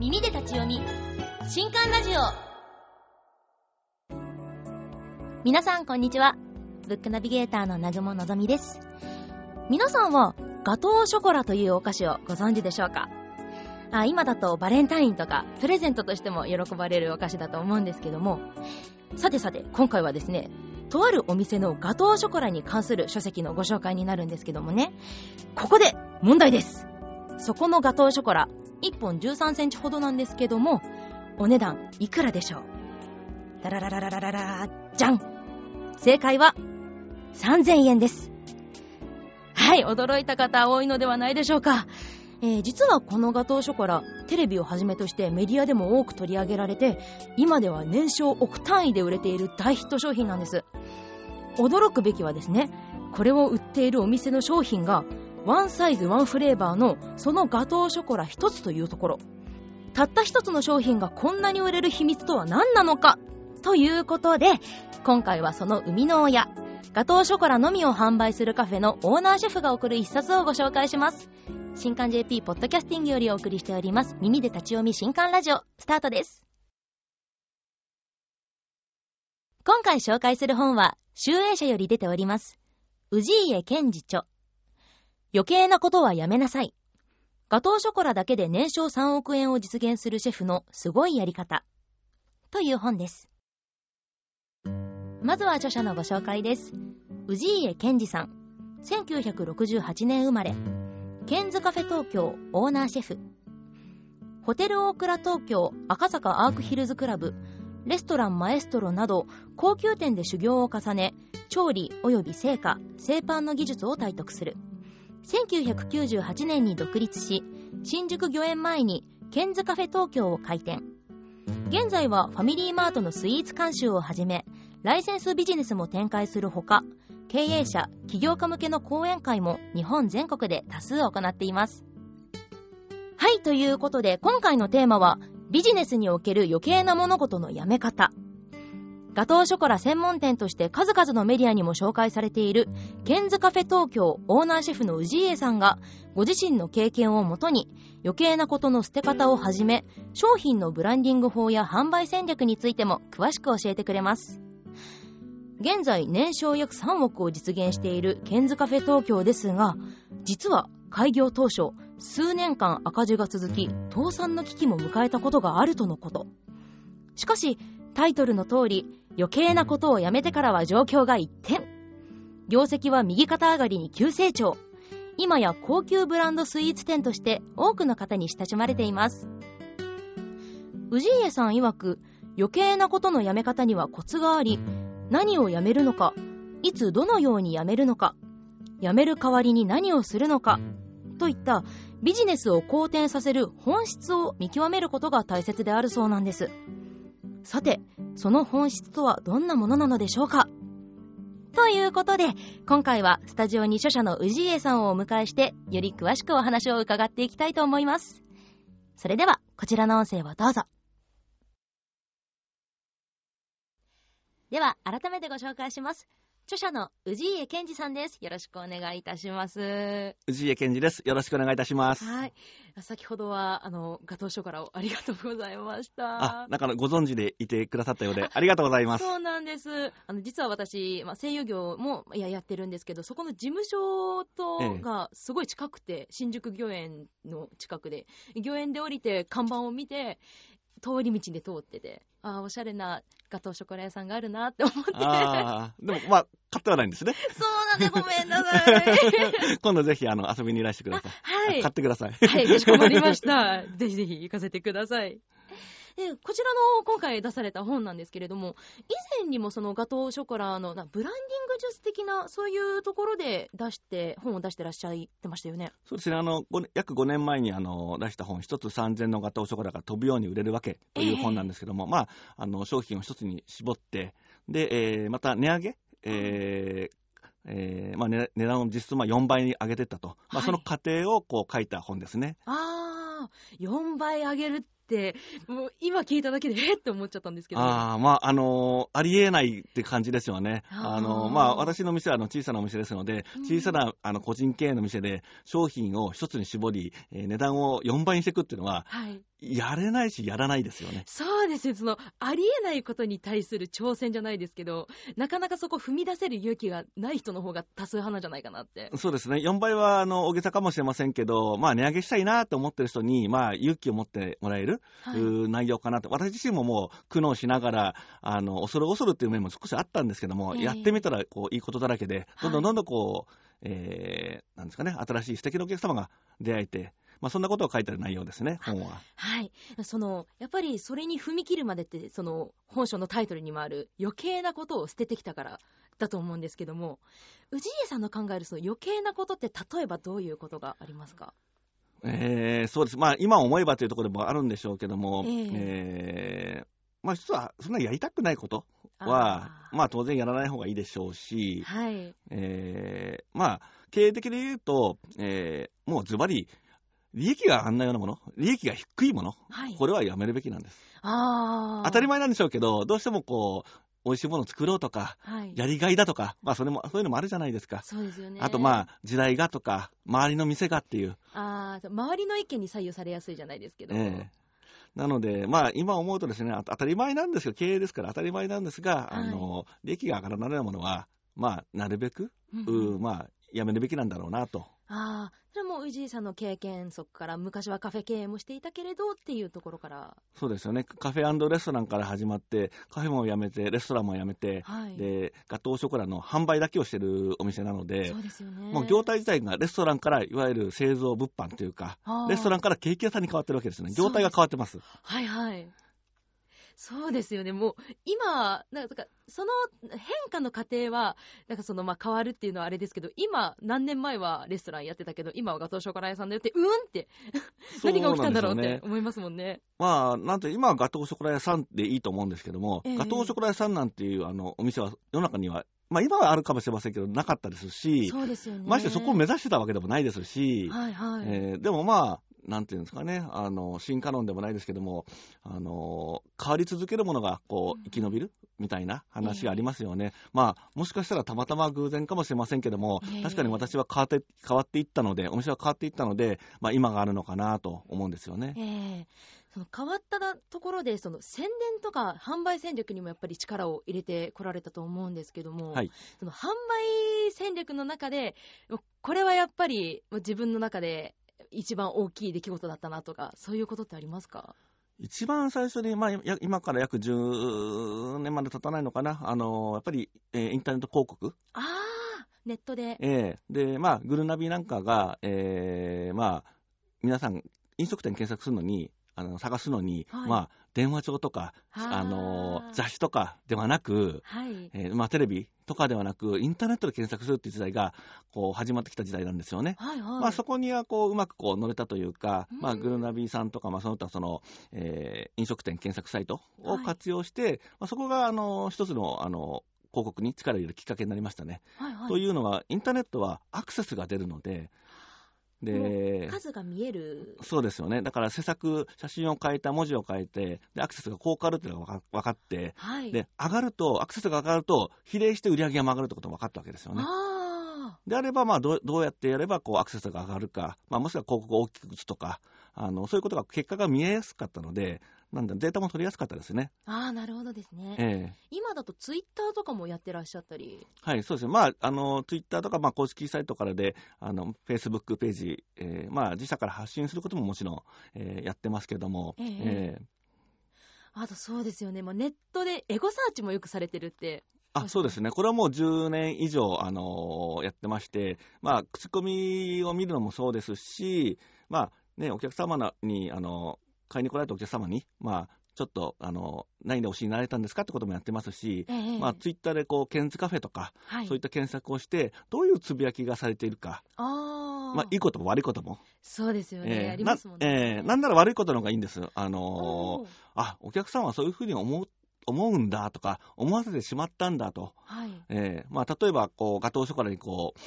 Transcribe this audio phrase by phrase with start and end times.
[0.00, 0.80] 耳で立ち読み
[1.48, 2.14] 新刊ラジオ。
[5.44, 6.34] 皆さんこんにちは。
[6.88, 8.80] ブックナビゲーターの南雲のぞみです。
[9.70, 10.34] 皆さんは
[10.64, 13.08] ガトーショコラというお菓子をご存知でしょうか？
[13.92, 18.40] あ今だとバレンタインとかプレゼントとしても喜ばれるお菓子だと思うんですけども。
[19.14, 20.50] さてさて今回はですね
[20.90, 24.92] とあるお店のガトーショコラに関する書籍のご紹介になるんですけどもね。
[25.54, 26.84] ここで問題です。
[27.38, 28.48] そこのガトーショコラ
[28.82, 30.82] 1本13センチほどなんですけども
[31.38, 32.62] お値段いくらでしょう？
[33.62, 35.20] ダラララララララじゃん。
[35.96, 36.54] 正解は
[37.34, 38.30] 3000円です。
[39.54, 41.86] はい驚いた方多いのではないでしょうか。
[42.42, 46.98] えー、実はこのガトーショコラテレビをはじめとしてメディアでも多く取り上げられて
[47.38, 50.64] 今では年商億単位で売れている大ヒット商品なんです。
[51.56, 52.70] 驚くべきはですね
[53.12, 55.04] これを売っているお店の商品が
[55.44, 59.18] ワンサイズワンフレーバーのそのガトーショコラ1つというところ。
[59.92, 63.18] たった1つの商品がこんなに売れる秘密とは何なのか？
[63.62, 64.46] ということで
[65.04, 66.48] 今回はその生みの親
[66.92, 71.28] ガトーショコラのみを販売するカフェのオーナーシェフが送る一冊をご紹介します。
[71.76, 75.62] 新刊 JP ポッドキャスティングよりお送りしております耳で立ち読み新刊ラジオ。
[75.78, 76.44] スタートです。
[79.66, 82.58] 今回紹介する本は集英社より出ております
[83.10, 84.26] 氏家健治著。
[85.34, 86.72] 余計なことはやめなさい。
[87.48, 91.64] ガトーショコラだけで年商3億円を実現するシェフのすごいやり方。
[92.52, 93.28] という本です。
[95.22, 96.72] まずは著者のご紹介です。
[97.26, 98.30] 氏家健治さん。
[98.84, 100.54] 1968年生まれ。
[101.26, 103.18] ケンズカフェ東京オーナーシェフ。
[104.42, 107.34] ホテルオークラ東京赤坂アークヒルズクラブ。
[107.86, 109.26] レストランマエストロなど
[109.56, 111.12] 高級店で修行を重ね
[111.48, 114.56] 調理及び製菓製パンの技術を体得する。
[115.24, 117.42] 1998年に独立し
[117.82, 120.82] 新宿御苑前にケンズカフェ東京を開店
[121.68, 124.44] 現在はファミリーマートのスイーツ監修をはじめ
[124.82, 126.84] ライセンスビジネスも展開するほか
[127.28, 131.84] 経営者、起業家向けの講演会も日本全国で多数行っています。
[133.16, 135.18] はい、ということで今回のテーマは
[135.50, 138.12] ビジネスにおける余計な物事のやめ方。
[139.14, 142.68] ガトーショコラ専門店として数々のメディアにも紹介されている
[143.04, 145.78] ケンズカフェ東京オーナーシェフの氏家さんが
[146.14, 147.70] ご自身の経験をもとに
[148.04, 154.44] 余計なことの捨て方をはじめ商品のブランディング法や販売戦略についても詳しく教えてくれます。
[155.60, 159.76] 現在年商約3億を実現しているケンズカフェ東京ですが
[160.24, 166.26] 実は開業当初数年間赤字が続き倒産の危機も迎えたことがあるとのこと
[167.14, 167.56] しかし
[167.94, 171.66] タイトルの通り余計なことをやめてからは状況が一転。
[172.48, 174.56] 業績は右肩上がりに急成長。
[175.16, 179.28] 今や高級ブランドスイーツ店として多くの方に親しまれています。
[180.90, 181.98] 氏家さん曰く
[182.36, 184.58] 余計なことのやめ方にはコツがあり
[185.10, 186.14] 何をやめるのか
[186.62, 188.14] いつどのようにやめるのか
[188.80, 190.58] やめる代わりに何をするのか
[191.18, 191.64] といった
[192.02, 196.50] ビジネスを好転させる本質を見極めることが大切であるそうなんです。
[197.44, 197.80] さて
[198.16, 200.48] その本質とはどんなものなのでしょうか？
[201.54, 202.24] ということで
[202.66, 208.24] 今回はスタジオに著者の氏家さんをお迎えしてより詳しくお話を伺っていきたいと思います。
[208.96, 210.62] それではこちらの音声をどうぞ。
[214.50, 216.08] では、改めてご紹介します。
[216.46, 218.18] 著者の氏家健二さんです。
[218.20, 220.14] よろしくお願いいたします。
[220.28, 221.00] 氏家健二です。
[221.06, 222.04] よろしくお願いいたします。
[222.04, 222.34] はい。
[222.82, 226.42] 先ほどは、あの、ガトーショコラをありがとうございました。
[226.42, 229.04] あ、だからご存知でいてくださったようで、ありがとうございます。
[229.04, 229.90] そうなんです。
[230.06, 238.06] あの、実は私、まあ、声優業もいややってるんですけど、そこの事務所とがすごい近くて、ええ、新宿御苑の近くで、
[238.36, 240.18] 御苑で降りて看板を見て、
[240.82, 244.90] 通り道で通ってて、ああ、おしゃれなガトーショコラ屋さんがあるなって思って。
[244.94, 247.14] ああ、でもまあ、買ってはないんですね。
[247.36, 249.58] そうなんで、ごめんなさい。
[249.60, 251.12] 今度ぜひ、あの、遊びにいらしてください。
[251.22, 251.62] はい。
[251.62, 252.12] 買ってください。
[252.12, 253.62] はい、かしこまりました。
[253.76, 255.18] ぜひぜひ行かせてください。
[255.96, 258.56] でこちらの今回出された本なんですけれども
[258.88, 261.12] 以前にもそのガトーショコラのブランディング
[261.58, 265.72] ジュース的なそういうところで出して本を出してらっしゃってましたよね。
[265.86, 266.16] そうですね。
[266.16, 266.44] あの
[266.74, 274.14] 約5年前にあの出した本1つ3000のガトーショコラが飛ぶように売れるわけという本なんですけども、えー、まああの商品を1つに絞って
[274.48, 277.04] で、えー、また値上げ、えー
[277.46, 282.36] えーまあ、値段を実質まあ4倍に上げていったと、まあ、その過程をこう書いた本ですね。
[282.46, 283.30] ああ、
[283.60, 284.66] 4倍上げる、
[285.48, 286.76] もう今聞いただけで、えっ？
[286.76, 287.60] て思っちゃったんですけど。
[287.60, 290.62] ああ、まあ、あのー、ありえないって感じですよね。
[290.70, 301.04] あのー、まあ、私の店はあの小さなお店ですので、小さなあの個人経営の店で商品を一つに絞り、えー、値段を4倍にしていくっていうのは、はい、やれないし、やらないですよね。
[301.06, 301.74] そうですよ。
[301.74, 308.90] その、ありえないことに対する挑戦じゃないですけど、なかなかそこ踏み出せる勇気がない人の方が多数派なんじゃないかなって。
[308.96, 309.36] そうですね。
[309.36, 316.08] 4倍は、あの、大げさかもしれませんけど、まあ、値上げしたいなと思ってる人に、まあ、勇気を持ってもらえる、はい内容かなと。
[316.10, 323.32] 私自身ももう、苦悩しながら、あの、恐る恐るっていう面も少しあったんですけども、ええやってみたら、こう、いいことだらけで、どんどはいんどんどんこう、
[323.62, 329.00] えー、なんですかね、新しい素敵なお客様が出会えて、まあ、そんなことを書いてある内容ですね、本は。
[329.16, 329.52] はい。
[329.82, 335.60] その、やっぱりそれに踏み切るまでって、その、本書のタイトルにもある余計なことを捨ててきたから
[335.98, 336.98] だと思うんですけども、
[337.52, 341.32] 氏家さんの考えるその余計なことって例えばどういうことがありますか？
[342.02, 342.98] えー、そうです。
[342.98, 346.66] まあ、今思えばというところでもあるんでしょうけども、えええー
[347.02, 348.66] まあ、実は、そんなやりたくないこと
[348.98, 352.14] は、あーまあ、当然やらない方がいいでしょうし、はい。
[352.30, 356.48] えーまあ、経営的で言うと、えーもうズバリ、
[357.14, 359.74] 利益が上がんないようなもの、利益が低いもの、はい。
[359.76, 360.76] これはやめるべきなんです。
[361.02, 361.86] ああ。
[361.86, 363.70] 当たり前なんでしょうけど、どうしてもこう、
[364.04, 365.52] 美味しいものを作ろうとか、はい。
[365.54, 367.82] やりがいだとか、まあ、それも、そういうのもあるじゃないですか。
[367.84, 368.40] そうですよね。
[368.42, 371.16] あと、まあ、時代がとか、周りの店がっていう。
[371.32, 373.94] ああ、周りの意見に左右されやすいじゃないですけど。
[373.94, 374.44] ええ
[374.94, 384.66] なので、まあ、今思うとですね、あ当たり前なんですよ、経営ですから当たり前なんですが、あの、利益が上がらないものは、まあ、なるべく、うんまあ、やめるべきなんだろうなと。
[384.88, 390.16] ああ、それも氏井さんの経験則から、昔はカフェ経営もしていたけれどっていうところから。
[390.34, 390.84] そうですよね。
[390.84, 394.96] カフェレストランから始まって、カフェも辞めて、レストランも辞めて、はい。
[394.96, 398.72] で、ガトーショコラの販売だけをしてるお店なのでそ、うですよね。
[398.72, 401.98] もう業態自体がレストランからいわゆる製造物販というか、
[402.28, 403.92] レストランからケーキ屋さんに変わってるわけですね。
[403.96, 404.80] 業態が変わってます。
[405.02, 405.68] はいはい。
[406.76, 407.52] そうですよね。
[407.52, 407.74] もう、
[408.04, 409.52] 今、なんか、その
[409.90, 410.00] 変
[410.30, 411.16] 化の過程は、
[411.48, 417.08] なんかその、まあ、変わるっていうのはあれですけど、今、何年前はレストランやってたけど、今はガトーショコラ屋さんだよって、うんって、
[417.82, 419.60] 何が起きたんだろうって思いますもんね。
[419.78, 428.64] まあ、なんて、今はガトーショコラ屋さんでいいと思うんですけども、ええガトーショコラ屋さんなんていうあのお店は世の中には、まあ今はあるかもしれませんけど、なかったですし、そうですよね。
[428.66, 431.26] ましてそこを目指してたわけでもないですし、はいはい。
[431.26, 435.06] えーでもまあ、なんていうんですかね、あの、進化論でもないですけども、
[435.42, 440.12] あの、変わり続けるものが、こう生き延びるみたいな話がありますよね。
[440.32, 443.22] まあ、もしかしたらたまたま偶然かもしれませんけども、ええ。
[443.22, 448.54] 確かに私は変わって、変わっていったので、お店は変わっていったので、まあ今があるのかなと思うんですよね。
[448.56, 448.60] え
[449.00, 449.06] え。
[449.54, 450.18] その変わった
[450.50, 455.90] ところで、その宣伝とか販売戦略にもやっぱり力を入れてこられたと思うんですけども、はい。
[456.18, 458.34] その販売戦略の中で、
[459.00, 461.14] これはやっぱり自分の中で
[461.54, 464.54] 一番大きい出来事だったなとか、そういうことってありますか？
[464.98, 472.96] 一番最初に、まあ、や今から約10年まで経たないのかな、あのやっぱり、えーインターネット広告、ああ、ネットで。
[473.00, 476.52] えーで、まあ、グルナビなんかが、えーまあ、
[477.02, 477.42] 皆さん、
[477.76, 480.28] 飲食店検索するのに、あの探すのに、はい。
[480.30, 484.70] まあ、電話帳とか、ああのー雑誌とかではなく、はい。
[484.72, 487.94] えーまあ、テレビとかではなく、インターネットで検索するっていう時代が
[488.32, 489.76] こう始まってきた時代なんですよね。
[489.78, 490.20] はいはい。
[490.20, 494.42] まあ、そこにはこううまくこう乗れたというか、うんまあ、グルナビさんとか、まあ、その他その、
[494.72, 501.62] えー飲食店検索サイトをはい活用して、まあ、そこがあの一つのあの広告に力を入れるきっかけになりましたね。
[501.78, 504.70] はいはい、というのは、インターネットはアクセスが出るので、
[505.62, 507.36] で、数が見える。
[507.42, 508.02] そうですよね。
[508.02, 513.12] だから施策、写真を変えた、文字を変えて、で、アクセスがこう変わるっていうのが分かって、はい。
[513.12, 517.02] で、上がると、アクセスが上がると、比例して売り上げが上がるってことも分かったわけですよね。
[517.06, 522.40] あであれば、まあどう、どうやってやれば、こう、アクセスが上がるか、まあ、もしくは広告を大きく打つとか、
[522.74, 525.00] あの、そういうことが、結果が見えやすかったので、
[525.34, 526.70] なんだ、データも取りやすかったですね。
[526.86, 527.96] あ、ああ、なるほどですね。
[527.98, 530.86] ええ今だとツイッターとかもやってらっしゃったり。
[531.02, 531.52] はい、そうですね。
[531.52, 537.82] まあ、あの、ツイッターとか、まあ、公式サイトからで、あの、フェイスブックページ、えーまあ、自社から発信することももちろん、
[538.14, 539.46] えーやってますけども、ええ
[539.98, 540.04] えー
[541.16, 542.02] あとそうですよね。
[542.02, 544.42] まあ、ネットでエゴサーチもよくされてるって。
[544.72, 545.30] あ、そうですね。
[545.30, 551.38] これはもう10年以上、あのやってまして、まあ、口コミを見るのもそうですし、
[551.68, 553.78] まあ、ね、お客様なに、あの
[554.14, 561.26] 買いに来られたお客様に、まあ、ちょっと、あの何でお知りになられたんですかってこともやってますし、ええまあ、ツイッターで、こう、ケンズカフェとか、はい。
[561.26, 564.96] そういった検索をして、どういうつぶやきがされているか、ああ。
[564.96, 565.98] まあ、いいことも悪いことも。
[566.22, 566.90] そうですよね。
[566.90, 567.66] ええありますもんね。
[567.66, 569.20] なええなんなら悪いことの方がいいんです。
[569.34, 569.60] あの
[570.20, 572.08] おーあ、お客さんはそういうふうに思う、
[572.46, 574.92] 思うんだとか、思わせてしまったんだと。
[575.06, 575.30] はい。
[575.48, 577.80] えーまあ、例えば、こう、ガトーショコラにこう、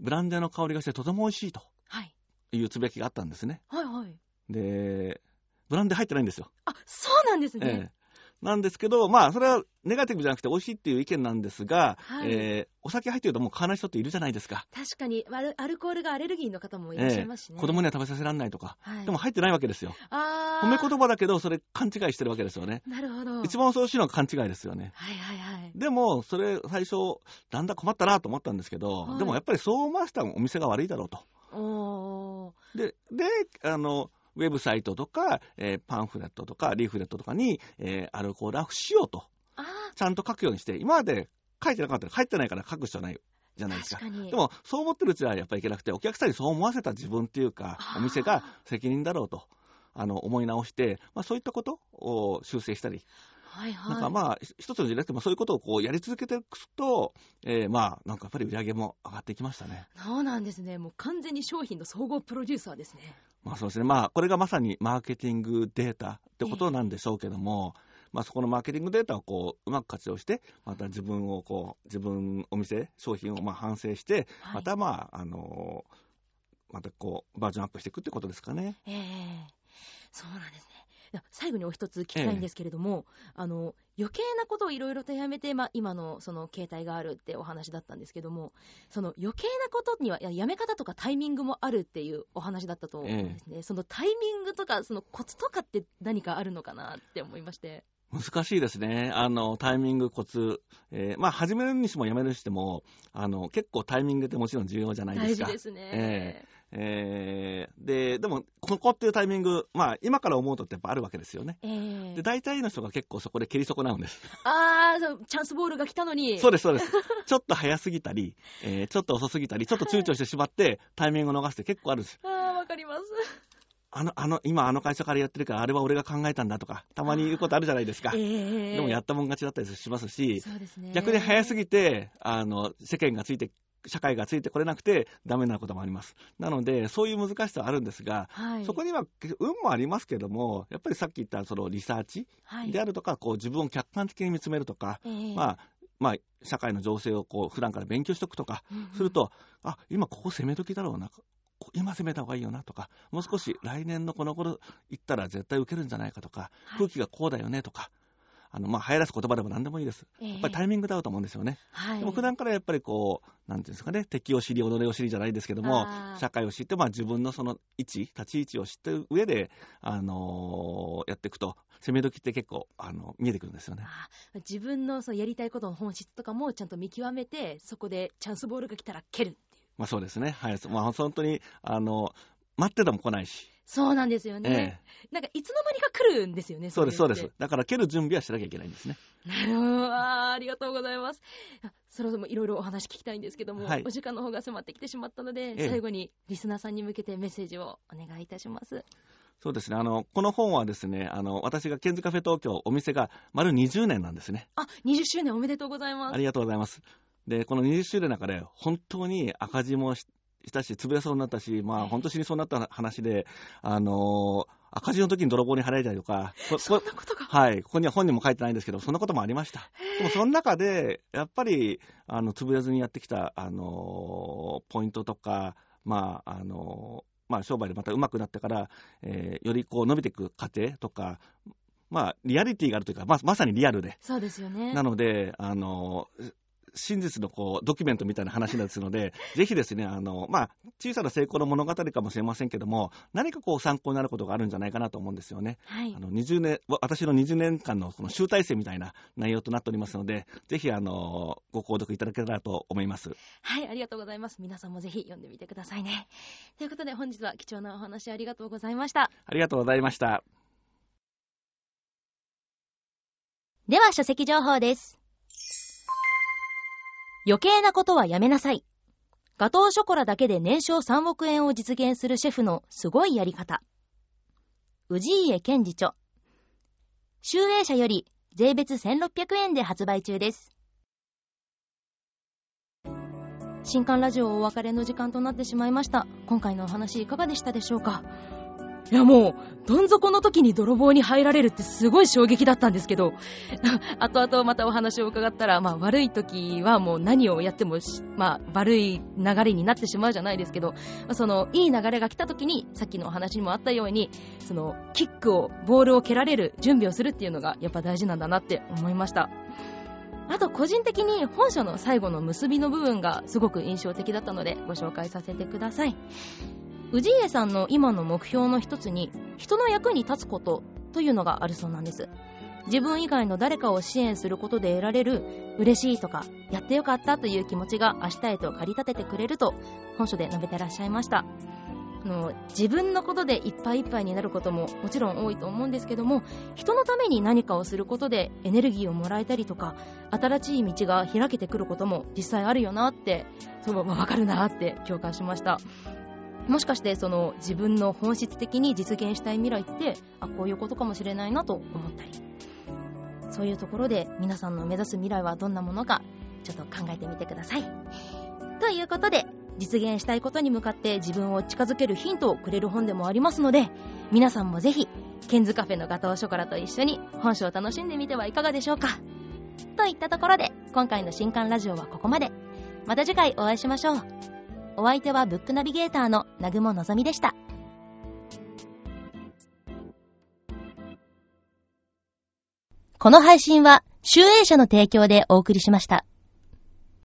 [0.00, 2.12] ブランデーの香りがしてとても美味しいとはい。
[2.52, 3.62] いうつぶやきがあったんですね。
[3.68, 4.16] はいはい。
[4.50, 5.20] で、
[5.70, 6.50] ブランデー入ってないんですよ。
[6.66, 7.90] あ、そうなんですえね。
[7.94, 8.00] え
[8.42, 14.64] なんですけど、まあ、それはネガティブじゃなくて美味しいっていう意見なんですが、はいえーお酒入ってるともう買わない人っているじゃないですか。
[14.74, 17.60] 確かにアルアルコールがアレルギーの方もいらっしゃいますしね。
[17.60, 18.78] 子供には食べさせられないとか。
[18.80, 19.94] はい、でも入ってないわけですよ。
[20.10, 22.80] 褒め言葉だけど、それ勘違いしてるわけですよね。
[22.86, 23.42] なるほど。
[23.42, 24.92] 一番恐ろしいのは勘違いですよね。
[24.94, 25.72] はいはいはい。
[25.74, 31.18] でも、それ最初、だんだん困ったなと思ったんですけど、はいでもやっぱりそう思わせたお店が悪いだろうと。
[31.52, 32.78] おー。
[32.78, 33.26] で、で、
[33.64, 39.24] あの、ウェブサイトとか、えーパンフレットとか、リーフレットとかに、えーアルコールは不使用と、
[39.56, 41.28] あちゃんと書くようにして、今まで
[41.62, 43.20] 書いてなかったら書いてないから書く必要ない
[43.56, 44.00] じゃないですか。
[44.04, 49.42] でも、そう思ってるうちはやっぱりいけなくて、お客さんにそう思わせた自分っていうかお店が責任だろうと、
[49.94, 53.04] あの、思い直して、まあそういったことを修正したり、
[53.50, 53.92] はいはい。
[53.94, 57.12] なんかまあ、ひ一つのじゃなくてもそういうことをこうやり続けていくと、
[57.44, 59.86] えーまあ、なんかやっぱり売り上げも上がっていきましたね。
[59.96, 60.78] そうなんですね。
[60.78, 63.00] もう完全に商品の総合プロデューサーですね。
[63.42, 63.84] まあそうですね。
[63.84, 67.74] まあ、これがまさにマーケティングデータってことなんでしょうけども、
[68.12, 75.84] まあそこのマーケティングデータをこう、うまく活用して、また自分をこう、自分、お店、商品をまあ反省して、はい、またまあ、あの
[76.72, 78.76] またこう、バージョンアップしていくってことですかね。
[78.86, 79.60] ええ
[80.12, 80.79] そうなんですね。
[81.30, 88.52] 最後にお一つ聞きたいんですけれども、あの余計なことをいろいろとやめて、まあ、今のその携帯があるってお話だったんですけども、
[88.88, 97.84] その余計なことにはいややめ方とかタイミングもあるっていうお話だったと思うんですね、そのタイミングとか、そのコツとかって何かあるのかなって思いまして。
[98.12, 99.12] 難しいですね。
[99.14, 100.60] あの、タイミング、コツ。
[100.92, 105.46] えーまあ、始めるにしてもやめるにしても、あの、結構タイミングってもちろん重要じゃないですか。
[105.46, 106.44] 大事ですね。
[106.72, 111.58] えーで、でも、ここっていうタイミング、まあ、今から思うとってやっぱあるわけですよね。
[111.62, 114.20] ええで、大体の人が結構そこで蹴り損なうんです。
[114.44, 116.86] あーチャンスボールが来たのに、そうです、そうです。
[117.26, 122.20] ちょっと早すぎたり、えーちょっと遅すぎたり、ちょっと躊躇してしまって、タイミングを逃して結構あるんです。
[122.24, 123.02] あーわかります。
[123.92, 128.12] あの、あの、今あの会社からやってるから、あれは俺が考えたんだとか、たまに言うことあるじゃないですか。
[128.14, 130.92] ええでもやったもん勝ちだったりしますし、すね。
[130.92, 133.50] 逆に早すぎて、あの、世間がついて、
[133.86, 136.14] 社会がついてこれなくてダメなこともあります。
[136.38, 139.04] なので、そういう難しさはあるんですが、はい、そこには
[139.38, 145.58] 運もありますけども、やっぱりさっき言ったそのリサーチはい、であるとか、こう自分を客観的に見つめるとか、ええまあ、
[145.98, 149.30] まあ、社会の情勢をこう普段から勉強しておくとか、うんうんすると、
[149.62, 151.22] あ、今ここ攻め時だろうな、こ
[151.74, 157.90] 今攻めた方がいいよなとか、もう少し来年のこの頃行ったら絶対受けるんじゃないかとか、はい空気がこうだよねとか、
[158.52, 160.06] あの、まあ、流行らす言葉でも何でもいいです。
[160.20, 161.58] ええやっぱりタイミングだと思うんですよね。
[161.70, 165.86] はい、でも普段からやっぱりこう、なんていうんですかね、敵を知り、己を知りじゃないですけども
[166.18, 169.50] 社会を知って、まあ自分のその位置、立ち位置を知ってる上で、
[169.80, 173.84] あのーやっていくと、攻め時って結構、あの、見えてくるんですよね。
[173.84, 179.36] あ自分のそのやりたいことの本質とかもちゃんと見極めて、そこでチャンスボールが来たら蹴る。
[179.80, 180.36] まあそうですね。
[180.38, 180.58] はい。
[180.68, 182.14] まあ本当に、あの、
[182.58, 183.48] 待ってても来ないし。
[183.64, 184.80] そうなんですよえね。
[185.10, 187.30] なんかいつの間にか来るんですよね、そうです、そうです。
[187.38, 188.98] だから蹴る準備はしなきゃいけないんですね。
[189.24, 189.94] てなるほど。
[189.94, 191.22] ありがとうございます。
[191.62, 198.84] あそろそろいろいろお話聞きたいんですけども、はいお時間の方が迫ってきてしまったので、ええ最後にリスナーさんに向けてメッセージをお願いいたします。
[199.42, 199.76] そうですね。
[199.78, 204.48] あの、この本はですね、あの、私がケンズカフェ東京、お店が丸20年なんですね。
[204.54, 206.14] あ、20周年おめでとうございます。
[206.14, 206.82] ありがとうございます。
[207.26, 210.06] で、この20周年の中で、本当に赤字もし
[210.46, 213.26] したし、潰れそうになったし、まええあ、本当死にそうになった話で、
[213.62, 217.24] あのー赤字の時に泥棒に払えたりとか、こそこんなことが。
[217.24, 219.68] はい、ここには本にも書いてないんですけど、そんなこともありました。
[219.98, 228.70] でも、その中で、やっぱり、あの、潰れずにやってきた、あのーポイントとか、まあ、あのーまあ、商売でまた上手くなってから、
[229.02, 231.18] えーよりこう伸びていく過程とか、
[231.90, 234.72] まあ、リアリティがあるというか、ままさにリアルで、そうですよね。
[234.72, 236.06] なので、あの、
[236.74, 245.58] 真実のこうドキュメントみたいな話ですので、 ぜひですね、あの、まあ、小さな成功の物語かもしれませんけども、何かこう参考になることがあるんじゃないかなと思うんですよね。
[245.64, 246.00] はいあ。
[246.00, 253.16] の、20年、わ私の20年間のこの集大成みたいな内容となっておりますので、ぜひ、あの、ご購読いただけたらと思います。
[253.42, 254.40] はい、ありがとうございます。
[254.40, 256.08] 皆さんもぜひ読んでみてくださいね。
[256.58, 259.10] ということで本日は貴重なお話ありがとうございました。
[259.26, 260.22] ありがとうございました。
[263.68, 264.99] では書籍情報です。
[267.26, 268.64] 余計なことはやめなさい。
[269.36, 273.62] ガトーショコラだけで年商3億円を実現するシェフのすごいやり方。
[274.88, 275.94] 氏家健治著。
[277.22, 280.56] 集英社より税別1600円で発売中です。
[283.62, 286.06] 新刊ラジオお別れの時間となってしまいました。
[286.26, 288.02] 今回のお話いかがでしたでしょうか？
[288.90, 289.34] いやもう、
[289.66, 293.12] どん底の時に泥棒に入られるってすごい衝撃だったんですけど、
[294.00, 297.78] 後々またお話を伺ったら、まあ悪い時はもう何をやっても、
[298.16, 300.74] まあ悪い流れになってしまうじゃないですけど、
[301.12, 309.30] そのいい流れが来た時に、さっきのお話にもあったように、そのキックを、ボールを蹴られる準備をするっていうのがやっぱ大事なんだなって思いました。
[310.28, 315.96] あと個人的に本書の最後の結びの部分がすごく印象的だったのでご紹介させてください。
[316.92, 322.08] 氏家さんの今の目標の一つに人の役に立つことというのがあるそうなんです。
[322.66, 325.22] 自分以外の誰かを支援することで得られる
[325.58, 329.54] 嬉しいとかやってよかったという気持ちが明日へと駆り立ててくれると
[329.98, 331.24] 本書で述べてらっしゃいました。
[332.04, 336.22] の自分のことでいっぱいいっぱいになることももちろん多いと思うんですけども
[336.54, 339.74] 人のために何かをすることでエネルギーをもらえたりとか
[340.10, 343.26] 新しい道が開けてくることも実際あるよなって
[343.62, 345.58] そう分かるなって共感しました。
[346.48, 352.10] もしかしてその自分の本質的に実現したい未来ってあこういうことかもしれないなと思ったり。
[353.30, 356.02] そういうところで皆さんの目指す未来はどんなものか
[356.42, 357.64] ちょっと考えてみてください。
[358.60, 359.26] ということで
[359.58, 363.70] 実現したいことに向かって自分を近づけるヒントをくれる本でもありますので
[364.10, 364.88] 皆さんもぜひ
[365.28, 368.88] ケンズカフェのガトーショコラと一緒に本書を楽しんでみてはいかがでしょうか。
[369.76, 372.32] といったところで今回の新刊ラジオはここまで。
[372.86, 374.29] また次回お会いしましょう。
[374.80, 377.34] お相手はブックナビゲーターの南雲のぞみでした。
[382.98, 386.06] この配信は、集英社の提供でお送りしました。